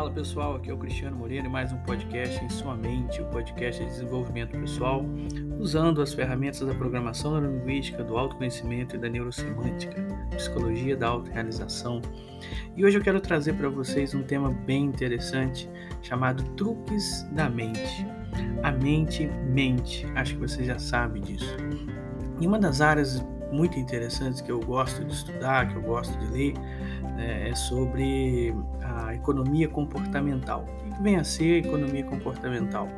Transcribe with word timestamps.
Fala 0.00 0.12
pessoal, 0.12 0.56
aqui 0.56 0.70
é 0.70 0.72
o 0.72 0.78
Cristiano 0.78 1.14
Moreira 1.14 1.46
e 1.46 1.50
mais 1.50 1.74
um 1.74 1.76
podcast 1.82 2.42
em 2.42 2.48
sua 2.48 2.74
mente, 2.74 3.20
o 3.20 3.26
podcast 3.26 3.84
de 3.84 3.90
desenvolvimento 3.90 4.58
pessoal, 4.58 5.04
usando 5.58 6.00
as 6.00 6.14
ferramentas 6.14 6.60
da 6.60 6.74
programação 6.74 7.38
neurolinguística, 7.38 8.02
do 8.02 8.16
autoconhecimento 8.16 8.96
e 8.96 8.98
da 8.98 9.10
neurosemântica, 9.10 10.02
psicologia 10.34 10.96
da 10.96 11.08
autorrealização. 11.08 12.00
E 12.74 12.82
hoje 12.82 12.96
eu 12.96 13.02
quero 13.02 13.20
trazer 13.20 13.52
para 13.52 13.68
vocês 13.68 14.14
um 14.14 14.22
tema 14.22 14.48
bem 14.50 14.86
interessante 14.86 15.68
chamado 16.00 16.44
truques 16.54 17.28
da 17.32 17.50
mente. 17.50 18.06
A 18.62 18.72
mente 18.72 19.26
mente, 19.26 20.06
acho 20.14 20.32
que 20.32 20.40
você 20.40 20.64
já 20.64 20.78
sabe 20.78 21.20
disso. 21.20 21.58
E 22.40 22.46
uma 22.46 22.58
das 22.58 22.80
áreas 22.80 23.22
muito 23.52 23.78
interessantes 23.78 24.40
que 24.40 24.50
eu 24.50 24.60
gosto 24.60 25.04
de 25.04 25.12
estudar, 25.12 25.68
que 25.68 25.76
eu 25.76 25.82
gosto 25.82 26.16
de 26.18 26.26
ler, 26.26 26.54
né, 27.16 27.48
é 27.48 27.54
sobre 27.54 28.54
a 28.82 29.14
economia 29.14 29.68
comportamental. 29.68 30.64
O 30.86 30.94
que 30.94 31.02
vem 31.02 31.16
a 31.16 31.24
ser 31.24 31.54
a 31.54 31.68
economia 31.68 32.04
comportamental? 32.04 32.88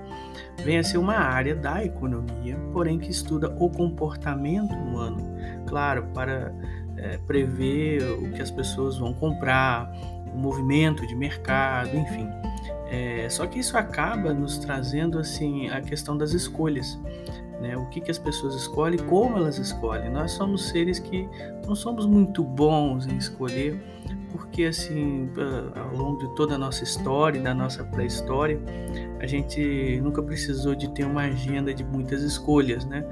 Vem 0.64 0.78
a 0.78 0.84
ser 0.84 0.98
uma 0.98 1.16
área 1.16 1.54
da 1.54 1.84
economia, 1.84 2.56
porém 2.72 2.98
que 2.98 3.10
estuda 3.10 3.48
o 3.58 3.70
comportamento 3.70 4.72
humano, 4.74 5.22
claro, 5.66 6.06
para 6.14 6.54
é, 6.96 7.18
prever 7.26 8.02
o 8.02 8.30
que 8.32 8.42
as 8.42 8.50
pessoas 8.50 8.98
vão 8.98 9.12
comprar, 9.12 9.92
o 10.32 10.38
movimento 10.38 11.06
de 11.06 11.14
mercado, 11.14 11.94
enfim. 11.96 12.28
É, 12.90 13.26
só 13.30 13.46
que 13.46 13.58
isso 13.58 13.76
acaba 13.76 14.34
nos 14.34 14.58
trazendo 14.58 15.18
assim 15.18 15.68
a 15.70 15.80
questão 15.80 16.16
das 16.16 16.32
escolhas 16.32 16.98
né? 17.62 17.76
O 17.76 17.86
que, 17.86 18.00
que 18.00 18.10
as 18.10 18.18
pessoas 18.18 18.56
escolhem, 18.56 18.98
como 18.98 19.38
elas 19.38 19.56
escolhem. 19.56 20.10
Nós 20.10 20.32
somos 20.32 20.68
seres 20.68 20.98
que 20.98 21.28
não 21.64 21.76
somos 21.76 22.04
muito 22.04 22.42
bons 22.42 23.06
em 23.06 23.16
escolher, 23.16 23.80
porque 24.32 24.64
assim, 24.64 25.30
ao 25.76 25.96
longo 25.96 26.18
de 26.18 26.34
toda 26.34 26.56
a 26.56 26.58
nossa 26.58 26.82
história, 26.82 27.40
da 27.40 27.54
nossa 27.54 27.84
pré-história, 27.84 28.60
a 29.20 29.26
gente 29.26 30.00
nunca 30.02 30.20
precisou 30.20 30.74
de 30.74 30.88
ter 30.88 31.04
uma 31.04 31.22
agenda 31.22 31.72
de 31.72 31.84
muitas 31.84 32.22
escolhas, 32.22 32.84
né? 32.84 33.04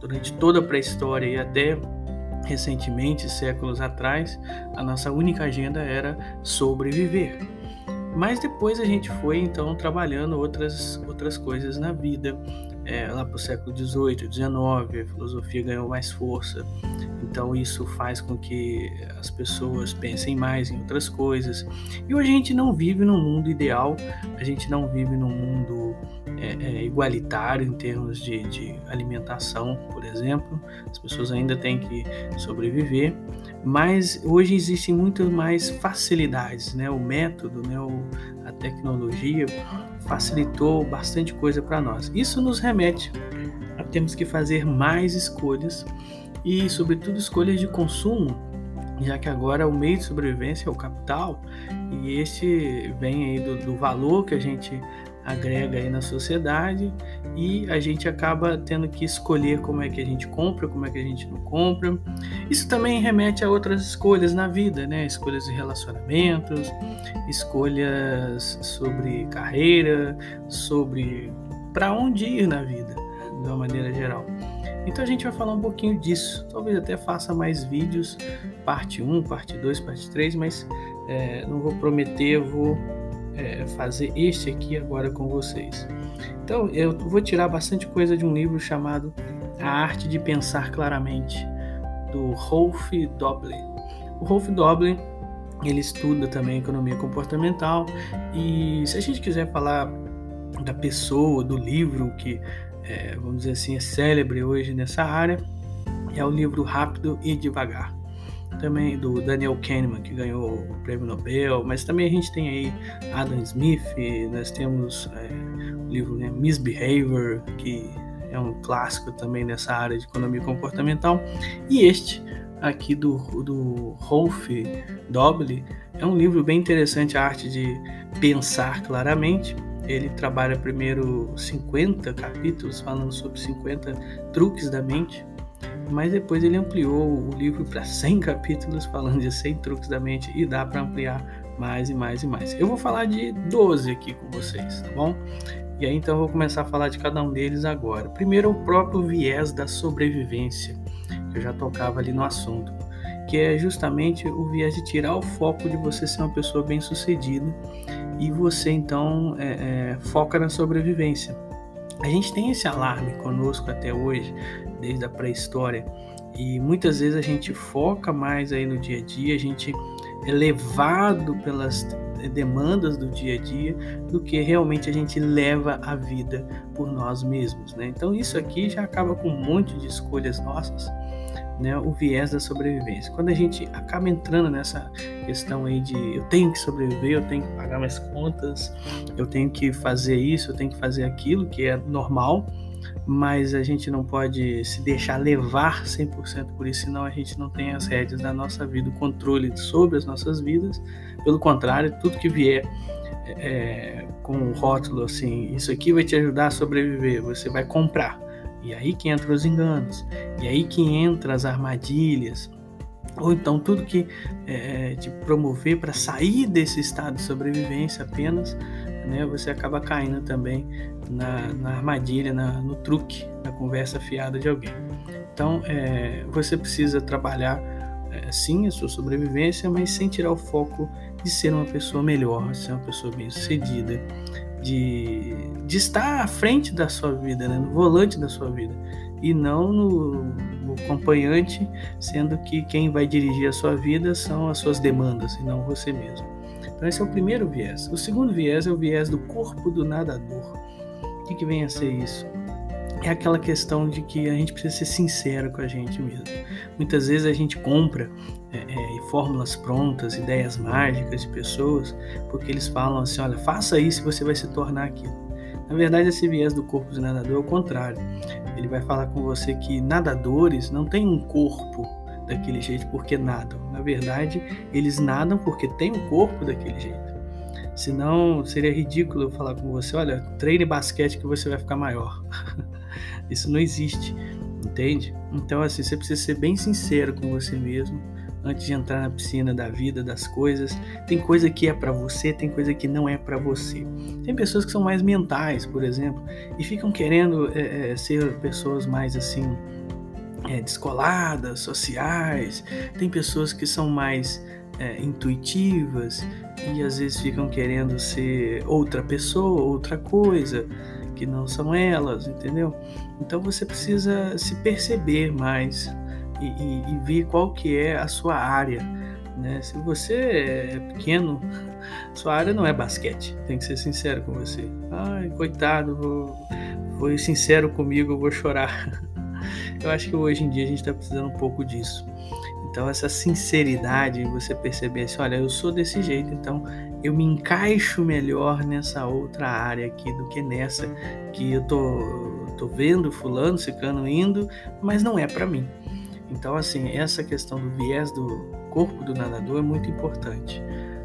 Durante 0.00 0.32
toda 0.32 0.58
a 0.58 0.62
pré-história 0.62 1.26
e 1.26 1.38
até 1.38 1.78
recentemente, 2.44 3.30
séculos 3.30 3.80
atrás, 3.80 4.40
a 4.74 4.82
nossa 4.82 5.12
única 5.12 5.44
agenda 5.44 5.80
era 5.80 6.18
sobreviver. 6.42 7.38
Mas 8.16 8.40
depois 8.40 8.80
a 8.80 8.84
gente 8.84 9.08
foi 9.20 9.38
então 9.38 9.74
trabalhando 9.76 10.36
outras 10.36 11.00
outras 11.06 11.38
coisas 11.38 11.78
na 11.78 11.92
vida 11.92 12.36
é, 12.90 13.06
lá 13.06 13.24
para 13.24 13.36
o 13.36 13.38
século 13.38 13.76
XVIII, 13.76 14.18
XIX, 14.18 14.50
a 14.50 15.14
filosofia 15.14 15.62
ganhou 15.62 15.88
mais 15.88 16.10
força. 16.10 16.66
Então 17.22 17.54
isso 17.54 17.86
faz 17.86 18.20
com 18.20 18.36
que 18.36 18.90
as 19.16 19.30
pessoas 19.30 19.92
pensem 19.92 20.34
mais 20.34 20.72
em 20.72 20.80
outras 20.80 21.08
coisas. 21.08 21.64
E 22.08 22.12
hoje 22.12 22.28
a 22.28 22.32
gente 22.32 22.52
não 22.52 22.72
vive 22.72 23.04
num 23.04 23.20
mundo 23.22 23.48
ideal, 23.48 23.96
a 24.36 24.42
gente 24.42 24.68
não 24.68 24.88
vive 24.88 25.16
num 25.16 25.28
mundo 25.28 25.94
é, 26.40 26.56
é, 26.60 26.84
igualitário 26.84 27.64
em 27.64 27.72
termos 27.74 28.20
de, 28.20 28.42
de, 28.48 28.74
alimentação, 28.88 29.78
por 29.92 30.04
exemplo. 30.04 30.60
As 30.90 30.98
pessoas 30.98 31.30
ainda 31.30 31.56
têm 31.56 31.78
que 31.78 32.04
sobreviver, 32.38 33.14
mas 33.64 34.22
hoje 34.24 34.54
existem 34.54 34.94
muito 34.94 35.30
mais 35.30 35.70
facilidades, 35.70 36.74
né? 36.74 36.88
O 36.90 36.98
método, 36.98 37.66
né? 37.68 37.78
O, 37.78 38.02
a 38.46 38.52
tecnologia 38.52 39.46
facilitou 40.00 40.84
bastante 40.84 41.34
coisa 41.34 41.60
para 41.60 41.80
nós. 41.80 42.10
Isso 42.14 42.40
nos 42.40 42.58
remete 42.58 43.12
a 43.78 43.84
termos 43.84 44.14
que 44.14 44.24
fazer 44.24 44.64
mais 44.64 45.14
escolhas 45.14 45.84
e, 46.44 46.68
sobretudo, 46.70 47.18
escolhas 47.18 47.60
de 47.60 47.68
consumo, 47.68 48.36
já 49.00 49.18
que 49.18 49.28
agora 49.28 49.66
o 49.68 49.72
meio 49.72 49.98
de 49.98 50.04
sobrevivência 50.04 50.68
é 50.68 50.70
o 50.70 50.74
capital 50.74 51.42
e 52.02 52.18
este 52.18 52.94
vem 52.98 53.24
aí 53.24 53.40
do, 53.40 53.56
do 53.56 53.76
valor 53.76 54.24
que 54.24 54.34
a 54.34 54.38
gente 54.38 54.80
agrega 55.30 55.78
aí 55.78 55.88
na 55.88 56.00
sociedade 56.00 56.92
e 57.36 57.70
a 57.70 57.78
gente 57.80 58.08
acaba 58.08 58.58
tendo 58.58 58.88
que 58.88 59.04
escolher 59.04 59.60
como 59.60 59.82
é 59.82 59.88
que 59.88 60.00
a 60.00 60.04
gente 60.04 60.26
compra, 60.28 60.68
como 60.68 60.86
é 60.86 60.90
que 60.90 60.98
a 60.98 61.02
gente 61.02 61.26
não 61.28 61.38
compra. 61.38 61.98
Isso 62.48 62.68
também 62.68 63.00
remete 63.00 63.44
a 63.44 63.50
outras 63.50 63.82
escolhas 63.82 64.34
na 64.34 64.48
vida, 64.48 64.86
né? 64.86 65.06
Escolhas 65.06 65.44
de 65.44 65.52
relacionamentos, 65.52 66.70
escolhas 67.28 68.58
sobre 68.62 69.26
carreira, 69.26 70.16
sobre 70.48 71.32
para 71.72 71.92
onde 71.92 72.24
ir 72.26 72.46
na 72.46 72.62
vida, 72.62 72.94
de 72.94 73.46
uma 73.46 73.56
maneira 73.56 73.92
geral. 73.92 74.26
Então 74.86 75.04
a 75.04 75.06
gente 75.06 75.24
vai 75.24 75.32
falar 75.32 75.52
um 75.52 75.60
pouquinho 75.60 75.98
disso. 75.98 76.46
Talvez 76.50 76.76
até 76.76 76.96
faça 76.96 77.34
mais 77.34 77.64
vídeos, 77.64 78.16
parte 78.64 79.02
1, 79.02 79.22
parte 79.24 79.56
2, 79.56 79.80
parte 79.80 80.10
3, 80.10 80.34
mas 80.34 80.66
é, 81.08 81.46
não 81.46 81.60
vou 81.60 81.74
prometer, 81.76 82.40
vou 82.40 82.76
é, 83.40 83.66
fazer 83.76 84.12
este 84.14 84.50
aqui 84.50 84.76
agora 84.76 85.10
com 85.10 85.28
vocês. 85.28 85.88
Então, 86.44 86.68
eu 86.68 86.96
vou 86.96 87.20
tirar 87.20 87.48
bastante 87.48 87.86
coisa 87.86 88.16
de 88.16 88.24
um 88.24 88.34
livro 88.34 88.58
chamado 88.60 89.12
A 89.58 89.68
Arte 89.68 90.08
de 90.08 90.18
Pensar 90.18 90.70
Claramente, 90.70 91.38
do 92.12 92.32
Rolf 92.32 92.90
Doblin. 93.18 93.62
O 94.20 94.24
Rolf 94.24 94.48
Doblin 94.48 94.98
ele 95.64 95.80
estuda 95.80 96.26
também 96.26 96.58
economia 96.58 96.96
comportamental 96.96 97.86
e 98.34 98.82
se 98.86 98.96
a 98.96 99.00
gente 99.00 99.20
quiser 99.20 99.50
falar 99.52 99.90
da 100.64 100.72
pessoa, 100.72 101.44
do 101.44 101.56
livro 101.56 102.10
que, 102.16 102.40
é, 102.84 103.14
vamos 103.16 103.38
dizer 103.38 103.52
assim, 103.52 103.76
é 103.76 103.80
célebre 103.80 104.42
hoje 104.42 104.74
nessa 104.74 105.02
área, 105.02 105.38
é 106.14 106.24
o 106.24 106.30
livro 106.30 106.62
Rápido 106.62 107.18
e 107.22 107.36
Devagar 107.36 107.99
também 108.60 108.98
do 108.98 109.20
Daniel 109.20 109.56
Kahneman, 109.66 110.02
que 110.02 110.14
ganhou 110.14 110.54
o 110.54 110.74
prêmio 110.82 111.06
Nobel, 111.06 111.64
mas 111.64 111.84
também 111.84 112.06
a 112.06 112.10
gente 112.10 112.32
tem 112.32 112.48
aí 112.48 112.72
Adam 113.12 113.42
Smith, 113.42 113.82
nós 114.30 114.50
temos 114.50 115.10
é, 115.14 115.28
o 115.74 115.88
livro 115.88 116.16
né, 116.16 116.30
Misbehavior, 116.30 117.42
que 117.58 117.90
é 118.30 118.38
um 118.38 118.54
clássico 118.62 119.12
também 119.12 119.44
nessa 119.44 119.74
área 119.74 119.98
de 119.98 120.04
economia 120.04 120.40
comportamental, 120.40 121.20
e 121.68 121.84
este 121.84 122.22
aqui 122.60 122.94
do, 122.94 123.16
do 123.42 123.96
Rolf 123.98 124.48
Doble 125.08 125.64
é 125.94 126.06
um 126.06 126.16
livro 126.16 126.42
bem 126.42 126.58
interessante, 126.58 127.16
a 127.16 127.24
arte 127.24 127.48
de 127.50 127.78
pensar 128.20 128.82
claramente. 128.82 129.56
Ele 129.86 130.08
trabalha 130.10 130.56
primeiro 130.56 131.32
50 131.36 132.12
capítulos 132.14 132.80
falando 132.80 133.12
sobre 133.12 133.40
50 133.40 133.92
truques 134.32 134.70
da 134.70 134.80
mente, 134.80 135.24
mas 135.90 136.12
depois 136.12 136.42
ele 136.44 136.56
ampliou 136.56 137.28
o 137.28 137.30
livro 137.36 137.64
para 137.64 137.84
100 137.84 138.20
capítulos, 138.20 138.84
falando 138.86 139.20
de 139.20 139.30
100 139.30 139.56
truques 139.56 139.88
da 139.88 140.00
mente, 140.00 140.30
e 140.34 140.46
dá 140.46 140.64
para 140.64 140.82
ampliar 140.82 141.24
mais 141.58 141.90
e 141.90 141.94
mais 141.94 142.22
e 142.22 142.26
mais. 142.26 142.58
Eu 142.58 142.66
vou 142.66 142.76
falar 142.76 143.04
de 143.04 143.32
12 143.32 143.90
aqui 143.90 144.14
com 144.14 144.30
vocês, 144.30 144.80
tá 144.80 144.88
bom? 144.94 145.14
E 145.78 145.86
aí 145.86 145.94
então 145.94 146.14
eu 146.14 146.20
vou 146.20 146.28
começar 146.28 146.62
a 146.62 146.64
falar 146.64 146.88
de 146.88 146.98
cada 146.98 147.22
um 147.22 147.32
deles 147.32 147.64
agora. 147.64 148.08
Primeiro, 148.08 148.50
o 148.50 148.54
próprio 148.64 149.02
viés 149.02 149.52
da 149.52 149.66
sobrevivência, 149.66 150.74
que 151.30 151.38
eu 151.38 151.42
já 151.42 151.52
tocava 151.52 152.00
ali 152.00 152.12
no 152.12 152.22
assunto, 152.22 152.72
que 153.28 153.38
é 153.38 153.56
justamente 153.56 154.26
o 154.26 154.44
viés 154.50 154.74
de 154.74 154.84
tirar 154.84 155.16
o 155.16 155.22
foco 155.22 155.68
de 155.68 155.76
você 155.76 156.06
ser 156.06 156.22
uma 156.22 156.34
pessoa 156.34 156.64
bem-sucedida 156.64 157.46
e 158.18 158.30
você 158.30 158.70
então 158.70 159.36
é, 159.38 159.92
é, 159.92 159.98
foca 160.00 160.38
na 160.38 160.48
sobrevivência. 160.48 161.36
A 162.02 162.08
gente 162.08 162.32
tem 162.32 162.50
esse 162.50 162.66
alarme 162.66 163.12
conosco 163.14 163.70
até 163.70 163.92
hoje 163.92 164.34
desde 164.80 165.04
a 165.04 165.08
pré-história. 165.08 165.84
E 166.36 166.58
muitas 166.60 167.00
vezes 167.00 167.16
a 167.16 167.20
gente 167.20 167.52
foca 167.52 168.12
mais 168.12 168.52
aí 168.52 168.66
no 168.66 168.78
dia 168.78 168.98
a 168.98 169.02
dia, 169.02 169.34
a 169.34 169.38
gente 169.38 169.72
é 170.26 170.32
levado 170.32 171.34
pelas 171.42 171.86
demandas 172.28 172.96
do 172.96 173.08
dia 173.08 173.34
a 173.34 173.38
dia 173.38 173.74
do 174.10 174.20
que 174.20 174.40
realmente 174.40 174.90
a 174.90 174.92
gente 174.92 175.18
leva 175.18 175.80
a 175.82 175.96
vida 175.96 176.46
por 176.74 176.90
nós 176.90 177.22
mesmos, 177.22 177.74
né? 177.74 177.86
Então 177.86 178.14
isso 178.14 178.36
aqui 178.36 178.68
já 178.68 178.82
acaba 178.82 179.14
com 179.14 179.28
um 179.28 179.44
monte 179.44 179.76
de 179.78 179.86
escolhas 179.86 180.38
nossas, 180.44 180.90
né? 181.58 181.76
O 181.78 181.92
viés 181.92 182.32
da 182.32 182.40
sobrevivência. 182.40 183.12
Quando 183.12 183.30
a 183.30 183.34
gente 183.34 183.66
acaba 183.72 184.08
entrando 184.08 184.50
nessa 184.50 184.90
questão 185.24 185.64
aí 185.64 185.80
de 185.80 185.94
eu 186.16 186.24
tenho 186.24 186.52
que 186.52 186.58
sobreviver, 186.58 187.12
eu 187.12 187.26
tenho 187.26 187.42
que 187.42 187.52
pagar 187.54 187.78
minhas 187.78 187.98
contas, 187.98 188.72
eu 189.16 189.26
tenho 189.26 189.50
que 189.50 189.72
fazer 189.72 190.16
isso, 190.16 190.50
eu 190.50 190.56
tenho 190.56 190.70
que 190.70 190.76
fazer 190.76 191.04
aquilo, 191.04 191.46
que 191.46 191.66
é 191.66 191.76
normal, 191.76 192.46
mas 193.06 193.54
a 193.54 193.62
gente 193.62 193.90
não 193.90 194.04
pode 194.04 194.64
se 194.64 194.82
deixar 194.82 195.16
levar 195.16 195.84
100% 195.84 196.46
por 196.56 196.66
isso, 196.66 196.82
senão 196.82 197.04
a 197.04 197.10
gente 197.10 197.38
não 197.38 197.48
tem 197.48 197.72
as 197.72 197.86
rédeas 197.86 198.20
da 198.20 198.32
nossa 198.32 198.66
vida, 198.66 198.88
o 198.88 198.92
controle 198.92 199.56
sobre 199.56 199.98
as 199.98 200.04
nossas 200.04 200.40
vidas. 200.40 200.82
Pelo 201.24 201.38
contrário, 201.38 201.94
tudo 202.00 202.18
que 202.18 202.28
vier 202.28 202.64
é, 203.26 204.06
com 204.22 204.36
um 204.36 204.52
rótulo 204.52 205.04
assim, 205.04 205.54
isso 205.54 205.70
aqui 205.70 205.92
vai 205.92 206.04
te 206.04 206.16
ajudar 206.16 206.48
a 206.48 206.50
sobreviver, 206.50 207.22
você 207.22 207.48
vai 207.48 207.64
comprar. 207.64 208.20
E 208.62 208.74
aí 208.74 208.92
que 208.92 209.08
entram 209.08 209.34
os 209.34 209.44
enganos, 209.44 210.06
e 210.42 210.46
aí 210.46 210.64
que 210.64 210.82
entram 210.82 211.34
as 211.34 211.44
armadilhas, 211.44 212.50
ou 213.18 213.32
então 213.32 213.58
tudo 213.58 213.84
que 213.84 214.06
é, 214.46 214.94
te 214.94 215.10
promover 215.10 215.78
para 215.78 215.92
sair 215.92 216.46
desse 216.46 216.80
estado 216.80 217.16
de 217.16 217.22
sobrevivência 217.22 218.04
apenas 218.04 218.56
né, 219.06 219.26
você 219.26 219.50
acaba 219.50 219.80
caindo 219.80 220.20
também 220.22 220.66
na, 221.08 221.52
na 221.52 221.70
armadilha, 221.70 222.32
na, 222.32 222.60
no 222.60 222.76
truque, 222.76 223.26
na 223.44 223.52
conversa 223.52 223.98
fiada 223.98 224.38
de 224.38 224.48
alguém. 224.48 224.72
Então, 225.32 225.62
é, 225.64 226.24
você 226.28 226.56
precisa 226.56 227.00
trabalhar 227.00 227.60
é, 228.10 228.30
sim 228.32 228.66
a 228.66 228.70
sua 228.70 228.88
sobrevivência, 228.88 229.70
mas 229.70 229.90
sem 229.90 230.08
tirar 230.08 230.32
o 230.32 230.36
foco 230.36 230.88
de 231.22 231.30
ser 231.30 231.52
uma 231.52 231.64
pessoa 231.64 232.02
melhor, 232.02 232.54
ser 232.54 232.72
uma 232.72 232.80
pessoa 232.80 233.14
bem 233.14 233.30
sucedida, 233.30 234.00
de, 234.62 235.34
de 235.66 235.76
estar 235.76 236.20
à 236.20 236.26
frente 236.26 236.74
da 236.74 236.88
sua 236.88 237.12
vida, 237.12 237.48
né? 237.48 237.58
no 237.58 237.70
volante 237.70 238.18
da 238.18 238.28
sua 238.28 238.50
vida, 238.50 238.74
e 239.22 239.32
não 239.32 239.72
no, 239.72 240.24
no 240.24 240.74
acompanhante, 240.84 241.66
sendo 241.98 242.36
que 242.38 242.62
quem 242.62 242.90
vai 242.90 243.06
dirigir 243.06 243.48
a 243.48 243.52
sua 243.52 243.76
vida 243.76 244.14
são 244.14 244.48
as 244.48 244.58
suas 244.58 244.78
demandas 244.78 245.34
e 245.36 245.42
não 245.42 245.62
você 245.64 245.92
mesmo. 245.92 246.26
Então, 246.80 246.88
esse 246.88 246.98
é 247.02 247.04
o 247.04 247.08
primeiro 247.08 247.46
viés. 247.46 247.88
O 247.92 247.96
segundo 247.98 248.32
viés 248.32 248.66
é 248.66 248.70
o 248.70 248.76
viés 248.76 249.10
do 249.10 249.18
corpo 249.18 249.70
do 249.70 249.84
nadador. 249.84 250.56
O 251.02 251.24
que, 251.24 251.34
que 251.34 251.44
vem 251.44 251.62
a 251.62 251.68
ser 251.68 251.92
isso? 251.92 252.26
é 253.02 253.08
aquela 253.08 253.38
questão 253.38 253.88
de 253.88 254.02
que 254.02 254.28
a 254.28 254.34
gente 254.34 254.52
precisa 254.52 254.74
ser 254.74 254.84
sincero 254.84 255.50
com 255.50 255.62
a 255.62 255.66
gente 255.66 256.02
mesmo. 256.02 256.24
Muitas 256.76 257.08
vezes 257.08 257.26
a 257.26 257.32
gente 257.32 257.56
compra 257.58 258.10
é, 258.52 258.58
é, 258.58 259.10
fórmulas 259.10 259.56
prontas, 259.56 260.16
ideias 260.16 260.58
mágicas 260.58 261.22
de 261.22 261.28
pessoas, 261.28 261.96
porque 262.30 262.50
eles 262.50 262.68
falam 262.68 262.98
assim: 262.98 263.20
olha, 263.20 263.38
faça 263.38 263.78
isso 263.78 264.02
e 264.02 264.04
você 264.04 264.24
vai 264.24 264.34
se 264.34 264.48
tornar 264.48 264.84
aquilo. 264.84 265.30
Na 265.68 265.76
verdade, 265.76 266.08
esse 266.08 266.26
viés 266.28 266.52
do 266.52 266.64
corpo 266.64 266.92
do 266.92 267.00
nadador 267.00 267.32
é 267.32 267.38
o 267.38 267.44
contrário. 267.44 267.98
Ele 268.56 268.66
vai 268.66 268.82
falar 268.82 269.06
com 269.06 269.22
você 269.22 269.54
que 269.54 269.80
nadadores 269.80 270.70
não 270.70 270.84
têm 270.84 271.06
um 271.06 271.20
corpo 271.20 271.86
daquele 272.26 272.60
jeito 272.60 272.86
porque 272.88 273.16
nadam. 273.16 273.58
Na 273.72 273.80
verdade, 273.80 274.42
eles 274.72 274.98
nadam 274.98 275.38
porque 275.38 275.68
têm 275.74 275.92
um 275.92 276.08
corpo 276.08 276.44
daquele 276.44 276.78
jeito. 276.78 277.10
Senão, 277.74 278.44
seria 278.44 278.72
ridículo 278.72 279.24
eu 279.24 279.30
falar 279.30 279.54
com 279.54 279.70
você: 279.72 279.96
olha, 279.96 280.20
treine 280.38 280.64
basquete 280.64 281.18
que 281.18 281.26
você 281.26 281.48
vai 281.48 281.58
ficar 281.58 281.76
maior. 281.76 282.22
Isso 283.30 283.50
não 283.50 283.60
existe, 283.60 284.14
entende? 284.66 285.14
Então, 285.32 285.62
assim, 285.62 285.82
você 285.82 285.96
precisa 285.96 286.20
ser 286.20 286.34
bem 286.34 286.56
sincero 286.56 287.14
com 287.14 287.30
você 287.30 287.56
mesmo 287.56 288.00
antes 288.44 288.64
de 288.64 288.72
entrar 288.72 289.02
na 289.02 289.10
piscina 289.10 289.54
da 289.54 289.68
vida, 289.68 290.02
das 290.02 290.26
coisas. 290.26 290.76
Tem 291.06 291.18
coisa 291.18 291.50
que 291.50 291.68
é 291.68 291.72
para 291.72 291.92
você, 291.92 292.32
tem 292.32 292.48
coisa 292.48 292.72
que 292.72 292.88
não 292.88 293.08
é 293.08 293.16
para 293.16 293.36
você. 293.36 293.86
Tem 294.24 294.34
pessoas 294.34 294.64
que 294.64 294.72
são 294.72 294.82
mais 294.82 295.02
mentais, 295.02 295.66
por 295.66 295.84
exemplo, 295.84 296.22
e 296.58 296.64
ficam 296.64 296.90
querendo 296.90 297.50
é, 297.56 297.96
ser 297.96 298.38
pessoas 298.38 298.86
mais 298.86 299.16
assim. 299.16 299.56
É, 300.48 300.60
descoladas, 300.60 301.60
sociais, 301.60 302.64
tem 302.98 303.08
pessoas 303.10 303.52
que 303.52 303.66
são 303.66 303.88
mais 303.90 304.42
é, 304.78 305.00
intuitivas 305.00 306.26
e 306.74 306.82
às 306.82 306.98
vezes 306.98 307.20
ficam 307.20 307.48
querendo 307.48 307.98
ser 307.98 308.64
outra 308.66 309.02
pessoa, 309.02 309.62
outra 309.62 309.98
coisa 309.98 310.66
que 311.14 311.26
não 311.26 311.46
são 311.46 311.74
elas, 311.74 312.26
entendeu? 312.26 312.74
Então 313.20 313.40
você 313.40 313.66
precisa 313.66 314.36
se 314.38 314.54
perceber 314.56 315.30
mais 315.30 315.94
e, 316.40 316.46
e, 316.46 316.94
e 316.94 316.98
ver 317.00 317.26
qual 317.26 317.52
que 317.52 317.76
é 317.76 317.96
a 317.96 318.08
sua 318.08 318.34
área. 318.34 318.82
Né? 319.36 319.60
Se 319.60 319.76
você 319.78 320.14
é 320.14 320.78
pequeno, 320.94 321.40
sua 322.14 322.36
área 322.36 322.54
não 322.54 322.64
é 322.66 322.72
basquete. 322.72 323.36
Tem 323.46 323.58
que 323.58 323.64
ser 323.64 323.76
sincero 323.76 324.22
com 324.22 324.32
você. 324.32 324.64
Ai, 324.90 325.28
coitado, 325.30 325.94
vou, 325.94 326.34
foi 326.98 327.18
sincero 327.18 327.68
comigo, 327.70 328.12
eu 328.12 328.18
vou 328.18 328.30
chorar. 328.30 329.02
Eu 329.82 329.90
acho 329.90 330.08
que 330.08 330.16
hoje 330.16 330.44
em 330.44 330.50
dia 330.50 330.64
a 330.64 330.66
gente 330.66 330.78
está 330.78 330.92
precisando 330.92 331.28
um 331.28 331.36
pouco 331.36 331.64
disso. 331.64 332.06
Então, 332.70 332.88
essa 332.88 333.08
sinceridade, 333.08 334.22
você 334.24 334.54
perceber 334.54 335.02
assim: 335.02 335.20
olha, 335.20 335.36
eu 335.36 335.48
sou 335.48 335.72
desse 335.72 336.00
jeito, 336.02 336.32
então 336.32 336.62
eu 337.02 337.12
me 337.12 337.24
encaixo 337.24 338.04
melhor 338.04 338.64
nessa 338.64 339.06
outra 339.06 339.48
área 339.48 339.86
aqui 339.86 340.12
do 340.12 340.28
que 340.28 340.40
nessa 340.40 340.86
que 341.32 341.52
eu 341.52 341.62
tô, 341.64 342.46
tô 342.56 342.68
vendo 342.68 343.10
fulano, 343.10 343.58
ciclano 343.58 344.06
indo, 344.06 344.48
mas 344.80 345.02
não 345.02 345.18
é 345.18 345.26
para 345.26 345.46
mim. 345.46 345.68
Então, 346.30 346.54
assim, 346.54 346.96
essa 346.96 347.24
questão 347.24 347.58
do 347.58 347.70
viés 347.70 348.12
do 348.12 348.26
corpo 348.70 349.02
do 349.02 349.14
nadador 349.14 349.58
é 349.58 349.62
muito 349.62 349.90
importante. 349.90 350.62